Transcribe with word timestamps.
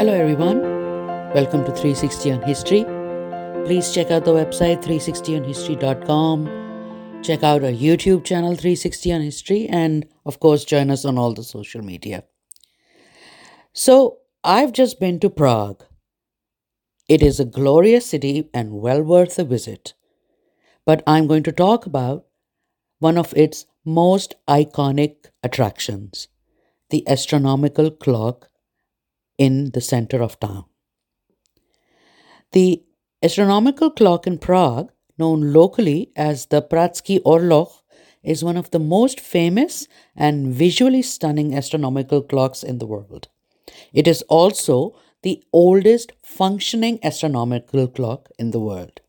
Hello, 0.00 0.14
everyone. 0.14 0.62
Welcome 1.34 1.62
to 1.66 1.72
360 1.72 2.32
on 2.32 2.40
History. 2.40 2.84
Please 3.66 3.92
check 3.92 4.10
out 4.10 4.24
the 4.24 4.32
website 4.32 4.82
360onhistory.com. 4.82 7.22
Check 7.22 7.42
out 7.42 7.62
our 7.62 7.70
YouTube 7.70 8.24
channel 8.24 8.54
360 8.54 9.12
on 9.12 9.20
History, 9.20 9.68
and 9.68 10.08
of 10.24 10.40
course, 10.40 10.64
join 10.64 10.90
us 10.90 11.04
on 11.04 11.18
all 11.18 11.34
the 11.34 11.44
social 11.44 11.82
media. 11.82 12.24
So, 13.74 14.20
I've 14.42 14.72
just 14.72 15.00
been 15.00 15.20
to 15.20 15.28
Prague. 15.28 15.84
It 17.06 17.22
is 17.22 17.38
a 17.38 17.44
glorious 17.44 18.06
city 18.06 18.48
and 18.54 18.80
well 18.80 19.02
worth 19.02 19.38
a 19.38 19.44
visit. 19.44 19.92
But 20.86 21.02
I'm 21.06 21.26
going 21.26 21.42
to 21.42 21.52
talk 21.52 21.84
about 21.84 22.24
one 23.00 23.18
of 23.18 23.34
its 23.36 23.66
most 23.84 24.36
iconic 24.48 25.26
attractions 25.42 26.28
the 26.88 27.06
astronomical 27.06 27.90
clock 27.90 28.49
in 29.40 29.70
the 29.72 29.80
center 29.80 30.22
of 30.22 30.38
town. 30.38 30.64
The 32.52 32.82
astronomical 33.22 33.90
clock 33.90 34.26
in 34.26 34.36
Prague, 34.38 34.92
known 35.18 35.52
locally 35.52 36.12
as 36.14 36.46
the 36.46 36.60
Pražský 36.60 37.20
orloj, 37.22 37.68
is 38.22 38.44
one 38.44 38.58
of 38.58 38.70
the 38.70 38.78
most 38.78 39.18
famous 39.18 39.88
and 40.14 40.52
visually 40.52 41.00
stunning 41.00 41.56
astronomical 41.56 42.22
clocks 42.22 42.62
in 42.62 42.78
the 42.78 42.86
world. 42.86 43.28
It 43.94 44.06
is 44.06 44.22
also 44.28 44.94
the 45.22 45.42
oldest 45.52 46.12
functioning 46.22 46.98
astronomical 47.02 47.88
clock 47.88 48.28
in 48.38 48.50
the 48.50 48.60
world. 48.60 49.00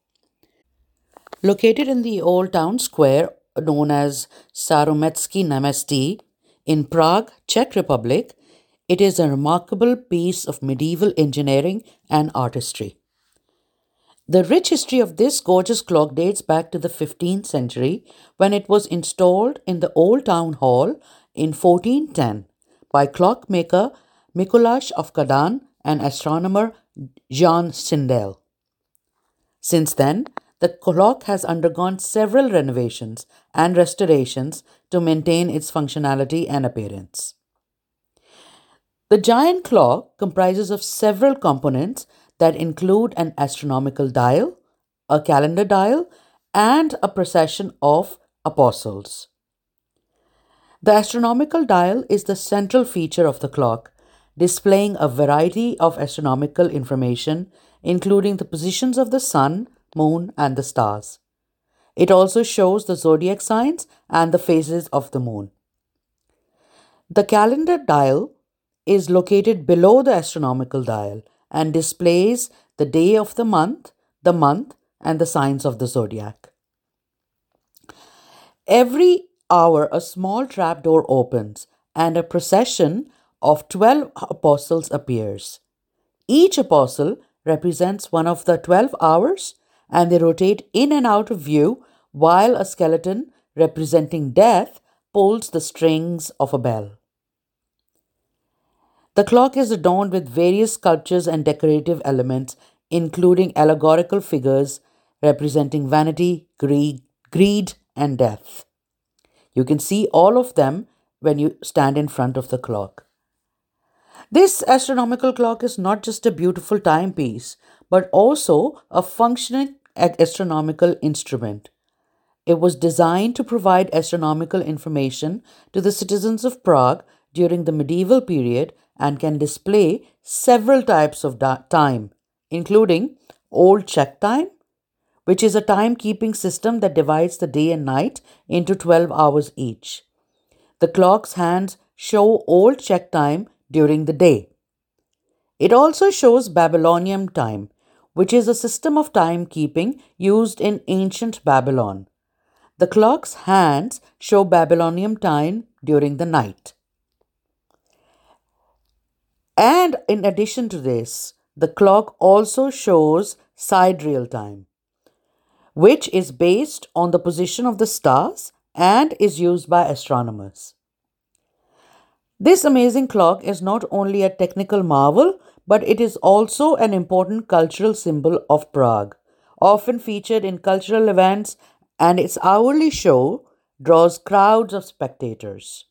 Located 1.43 1.87
in 1.89 2.03
the 2.03 2.21
old 2.21 2.53
town 2.53 2.79
square 2.79 3.29
known 3.59 3.91
as 3.91 4.27
Staroměstské 4.53 5.43
náměstí 5.43 6.17
in 6.65 6.85
Prague, 6.85 7.31
Czech 7.47 7.75
Republic, 7.75 8.33
it 8.91 8.99
is 8.99 9.19
a 9.19 9.29
remarkable 9.29 9.95
piece 9.95 10.43
of 10.51 10.61
medieval 10.61 11.13
engineering 11.15 11.81
and 12.09 12.29
artistry. 12.35 12.97
The 14.27 14.43
rich 14.43 14.67
history 14.69 14.99
of 14.99 15.15
this 15.15 15.39
gorgeous 15.39 15.81
clock 15.81 16.13
dates 16.15 16.41
back 16.41 16.71
to 16.71 16.79
the 16.79 16.89
15th 16.89 17.45
century 17.45 18.03
when 18.35 18.53
it 18.53 18.67
was 18.67 18.85
installed 18.97 19.59
in 19.65 19.79
the 19.79 19.93
old 19.95 20.25
town 20.25 20.53
hall 20.53 20.89
in 21.33 21.53
1410 21.53 22.45
by 22.91 23.05
clockmaker 23.05 23.91
Mikuláš 24.35 24.91
of 24.91 25.13
Kadaň 25.13 25.61
and 25.85 26.01
astronomer 26.01 26.73
Jan 27.31 27.71
Šindel. 27.71 28.39
Since 29.61 29.93
then, 29.93 30.25
the 30.59 30.69
clock 30.69 31.23
has 31.23 31.45
undergone 31.45 31.99
several 31.99 32.51
renovations 32.51 33.25
and 33.53 33.77
restorations 33.77 34.63
to 34.89 34.99
maintain 34.99 35.49
its 35.49 35.71
functionality 35.71 36.45
and 36.49 36.65
appearance. 36.65 37.35
The 39.11 39.17
giant 39.17 39.65
clock 39.65 40.17
comprises 40.17 40.71
of 40.71 40.81
several 40.81 41.35
components 41.35 42.07
that 42.39 42.55
include 42.55 43.13
an 43.17 43.33
astronomical 43.37 44.09
dial, 44.09 44.57
a 45.09 45.21
calendar 45.21 45.65
dial, 45.65 46.09
and 46.53 46.95
a 47.03 47.09
procession 47.09 47.73
of 47.81 48.17
apostles. 48.45 49.27
The 50.81 50.93
astronomical 50.93 51.65
dial 51.65 52.05
is 52.09 52.23
the 52.23 52.37
central 52.37 52.85
feature 52.85 53.27
of 53.27 53.41
the 53.41 53.49
clock, 53.49 53.91
displaying 54.37 54.95
a 54.97 55.09
variety 55.09 55.77
of 55.77 55.97
astronomical 55.97 56.69
information, 56.69 57.51
including 57.83 58.37
the 58.37 58.45
positions 58.45 58.97
of 58.97 59.11
the 59.11 59.19
sun, 59.19 59.67
moon, 59.93 60.31
and 60.37 60.55
the 60.55 60.63
stars. 60.63 61.19
It 61.97 62.11
also 62.11 62.43
shows 62.43 62.85
the 62.85 62.95
zodiac 62.95 63.41
signs 63.41 63.87
and 64.09 64.33
the 64.33 64.39
phases 64.39 64.87
of 64.87 65.11
the 65.11 65.19
moon. 65.19 65.51
The 67.09 67.25
calendar 67.25 67.77
dial 67.77 68.31
is 68.93 69.09
located 69.09 69.65
below 69.65 70.01
the 70.01 70.13
astronomical 70.13 70.83
dial 70.83 71.21
and 71.49 71.73
displays 71.73 72.49
the 72.77 72.85
day 72.85 73.15
of 73.17 73.35
the 73.35 73.45
month, 73.45 73.91
the 74.23 74.33
month, 74.33 74.75
and 75.01 75.19
the 75.19 75.25
signs 75.25 75.65
of 75.65 75.79
the 75.79 75.87
zodiac. 75.87 76.49
Every 78.67 79.25
hour, 79.49 79.89
a 79.91 79.99
small 79.99 80.47
trapdoor 80.47 81.05
opens 81.09 81.67
and 81.95 82.15
a 82.15 82.23
procession 82.23 83.11
of 83.41 83.67
12 83.69 84.11
apostles 84.15 84.89
appears. 84.91 85.59
Each 86.27 86.57
apostle 86.57 87.17
represents 87.45 88.11
one 88.11 88.27
of 88.27 88.45
the 88.45 88.57
12 88.57 88.95
hours 89.01 89.55
and 89.89 90.11
they 90.11 90.19
rotate 90.19 90.69
in 90.73 90.91
and 90.91 91.05
out 91.05 91.31
of 91.31 91.39
view 91.39 91.83
while 92.11 92.55
a 92.55 92.63
skeleton 92.63 93.31
representing 93.55 94.31
death 94.31 94.79
pulls 95.13 95.49
the 95.49 95.59
strings 95.59 96.29
of 96.39 96.53
a 96.53 96.57
bell. 96.57 97.00
The 99.15 99.25
clock 99.25 99.57
is 99.57 99.71
adorned 99.71 100.13
with 100.13 100.29
various 100.29 100.73
sculptures 100.73 101.27
and 101.27 101.43
decorative 101.43 102.01
elements, 102.05 102.55
including 102.89 103.51
allegorical 103.57 104.21
figures 104.21 104.79
representing 105.21 105.89
vanity, 105.89 106.47
greed, 106.57 107.01
greed, 107.29 107.73
and 107.95 108.17
death. 108.17 108.65
You 109.53 109.65
can 109.65 109.79
see 109.79 110.07
all 110.13 110.37
of 110.37 110.55
them 110.55 110.87
when 111.19 111.39
you 111.39 111.57
stand 111.61 111.97
in 111.97 112.07
front 112.07 112.37
of 112.37 112.49
the 112.49 112.57
clock. 112.57 113.05
This 114.31 114.63
astronomical 114.65 115.33
clock 115.33 115.61
is 115.61 115.77
not 115.77 116.03
just 116.03 116.25
a 116.25 116.31
beautiful 116.31 116.79
timepiece, 116.79 117.57
but 117.89 118.09
also 118.13 118.81
a 118.89 119.03
functioning 119.03 119.75
astronomical 119.97 120.95
instrument. 121.01 121.69
It 122.45 122.59
was 122.59 122.75
designed 122.77 123.35
to 123.35 123.43
provide 123.43 123.93
astronomical 123.93 124.61
information 124.61 125.43
to 125.73 125.81
the 125.81 125.91
citizens 125.91 126.45
of 126.45 126.63
Prague 126.63 127.03
during 127.33 127.65
the 127.65 127.71
medieval 127.71 128.21
period 128.21 128.73
and 128.97 129.19
can 129.19 129.37
display 129.37 130.07
several 130.21 130.83
types 130.83 131.23
of 131.23 131.39
da- 131.39 131.63
time, 131.69 132.11
including 132.49 133.17
Old 133.51 133.87
Czech 133.87 134.19
time, 134.19 134.49
which 135.25 135.43
is 135.43 135.55
a 135.55 135.61
timekeeping 135.61 136.35
system 136.35 136.79
that 136.79 136.93
divides 136.93 137.37
the 137.37 137.47
day 137.47 137.71
and 137.71 137.85
night 137.85 138.21
into 138.47 138.75
12 138.75 139.11
hours 139.11 139.51
each. 139.55 140.03
The 140.79 140.87
clock's 140.87 141.33
hands 141.33 141.77
show 141.95 142.43
Old 142.47 142.79
Czech 142.79 143.11
time 143.11 143.47
during 143.69 144.05
the 144.05 144.13
day. 144.13 144.49
It 145.59 145.71
also 145.71 146.09
shows 146.09 146.49
Babylonian 146.49 147.27
time, 147.27 147.69
which 148.13 148.33
is 148.33 148.47
a 148.47 148.55
system 148.55 148.97
of 148.97 149.13
timekeeping 149.13 149.99
used 150.17 150.59
in 150.59 150.81
ancient 150.87 151.43
Babylon. 151.45 152.07
The 152.77 152.87
clock's 152.87 153.35
hands 153.45 154.01
show 154.19 154.43
Babylonian 154.43 155.17
time 155.17 155.67
during 155.83 156.17
the 156.17 156.25
night. 156.25 156.73
And 159.57 159.97
in 160.07 160.25
addition 160.25 160.69
to 160.69 160.79
this, 160.79 161.33
the 161.55 161.67
clock 161.67 162.15
also 162.19 162.69
shows 162.69 163.37
sidereal 163.55 164.25
time, 164.25 164.67
which 165.73 166.09
is 166.13 166.31
based 166.31 166.87
on 166.95 167.11
the 167.11 167.19
position 167.19 167.65
of 167.65 167.77
the 167.77 167.87
stars 167.87 168.53
and 168.73 169.13
is 169.19 169.39
used 169.39 169.69
by 169.69 169.85
astronomers. 169.85 170.75
This 172.39 172.65
amazing 172.65 173.07
clock 173.07 173.43
is 173.43 173.61
not 173.61 173.83
only 173.91 174.23
a 174.23 174.29
technical 174.29 174.81
marvel, 174.81 175.39
but 175.67 175.87
it 175.87 176.01
is 176.01 176.17
also 176.17 176.75
an 176.75 176.93
important 176.93 177.47
cultural 177.47 177.93
symbol 177.93 178.39
of 178.49 178.71
Prague, 178.71 179.15
often 179.61 179.99
featured 179.99 180.43
in 180.43 180.57
cultural 180.57 181.07
events, 181.07 181.55
and 181.99 182.19
its 182.19 182.39
hourly 182.41 182.89
show 182.89 183.47
draws 183.79 184.17
crowds 184.17 184.73
of 184.73 184.85
spectators. 184.85 185.85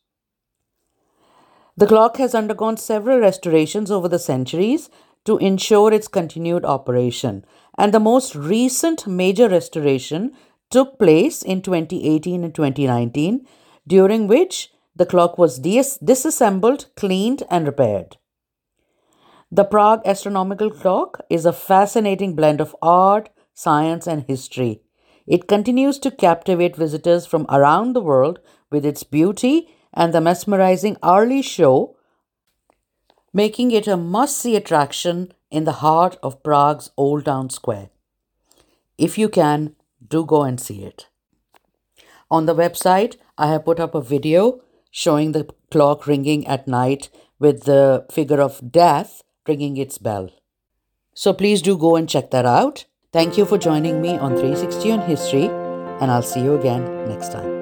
The 1.77 1.87
clock 1.87 2.17
has 2.17 2.35
undergone 2.35 2.77
several 2.77 3.19
restorations 3.19 3.89
over 3.89 4.07
the 4.07 4.19
centuries 4.19 4.89
to 5.25 5.37
ensure 5.37 5.93
its 5.93 6.07
continued 6.07 6.65
operation, 6.65 7.45
and 7.77 7.93
the 7.93 7.99
most 7.99 8.35
recent 8.35 9.07
major 9.07 9.47
restoration 9.47 10.33
took 10.69 10.99
place 10.99 11.41
in 11.41 11.61
2018 11.61 12.43
and 12.43 12.53
2019, 12.53 13.45
during 13.87 14.27
which 14.27 14.71
the 14.95 15.05
clock 15.05 15.37
was 15.37 15.59
dis- 15.59 15.97
disassembled, 15.97 16.87
cleaned, 16.95 17.43
and 17.49 17.65
repaired. 17.65 18.17
The 19.51 19.65
Prague 19.65 20.01
Astronomical 20.05 20.71
Clock 20.71 21.21
is 21.29 21.45
a 21.45 21.53
fascinating 21.53 22.35
blend 22.35 22.61
of 22.61 22.75
art, 22.81 23.29
science, 23.53 24.07
and 24.07 24.23
history. 24.23 24.81
It 25.27 25.47
continues 25.47 25.99
to 25.99 26.11
captivate 26.11 26.75
visitors 26.75 27.25
from 27.25 27.45
around 27.49 27.93
the 27.93 28.01
world 28.01 28.39
with 28.69 28.85
its 28.85 29.03
beauty 29.03 29.69
and 29.93 30.13
the 30.13 30.21
mesmerizing 30.21 30.97
hourly 31.03 31.41
show, 31.41 31.95
making 33.33 33.71
it 33.71 33.87
a 33.87 33.97
must 33.97 34.37
see 34.37 34.55
attraction 34.55 35.33
in 35.49 35.65
the 35.65 35.79
heart 35.83 36.17
of 36.23 36.43
Prague's 36.43 36.91
Old 36.97 37.25
Town 37.25 37.49
Square. 37.49 37.89
If 38.97 39.17
you 39.17 39.29
can, 39.29 39.75
do 40.07 40.25
go 40.25 40.43
and 40.43 40.59
see 40.59 40.83
it. 40.83 41.07
On 42.29 42.45
the 42.45 42.55
website, 42.55 43.17
I 43.37 43.47
have 43.47 43.65
put 43.65 43.79
up 43.79 43.93
a 43.93 44.01
video 44.01 44.61
showing 44.89 45.31
the 45.31 45.49
clock 45.69 46.07
ringing 46.07 46.45
at 46.47 46.67
night 46.67 47.09
with 47.39 47.63
the 47.63 48.05
figure 48.11 48.39
of 48.41 48.71
death 48.71 49.23
ringing 49.47 49.77
its 49.77 49.97
bell. 49.97 50.29
So 51.13 51.33
please 51.33 51.61
do 51.61 51.77
go 51.77 51.95
and 51.95 52.07
check 52.07 52.31
that 52.31 52.45
out. 52.45 52.85
Thank 53.11 53.37
you 53.37 53.45
for 53.45 53.57
joining 53.57 54.01
me 54.01 54.17
on 54.17 54.37
360 54.37 54.91
on 54.91 55.01
History, 55.01 55.45
and 55.99 56.09
I'll 56.09 56.21
see 56.21 56.41
you 56.41 56.55
again 56.55 56.85
next 57.09 57.33
time. 57.33 57.60